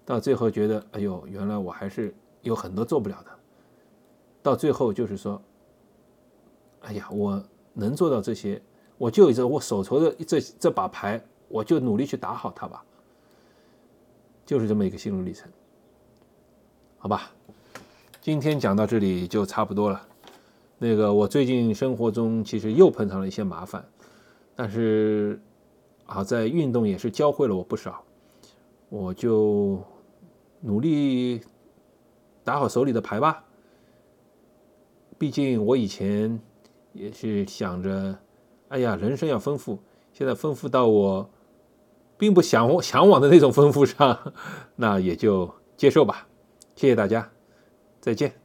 [0.06, 3.32] 到最后觉得哎呦，原来我还是有很多做不了的。
[4.41, 5.41] 到最后就是说，
[6.82, 7.43] 哎呀，我
[7.74, 8.62] 能做到这些，
[8.97, 12.82] 我就这我手头的这这把牌，我就努力去打好它吧。
[14.45, 15.51] 就是这么一个心路历程，
[16.97, 17.34] 好吧？
[18.26, 20.02] 今天讲到这里就差不多了。
[20.80, 23.86] 那个，我最近生活中其实又碰上了一些麻烦，
[24.56, 25.40] 但是
[26.08, 28.02] 啊，在运动也是教会了我不少，
[28.90, 29.80] 我就
[30.62, 31.40] 努力
[32.44, 33.44] 打好手里的牌吧。
[35.20, 36.42] 毕竟我以前
[36.94, 38.18] 也是想着，
[38.70, 39.78] 哎呀，人生要丰富，
[40.14, 41.30] 现在丰富到我
[42.18, 44.34] 并不想向往的那种丰富上，
[44.78, 46.28] 那也就接受吧。
[46.76, 47.30] 谢谢大家，
[48.06, 48.45] 再见。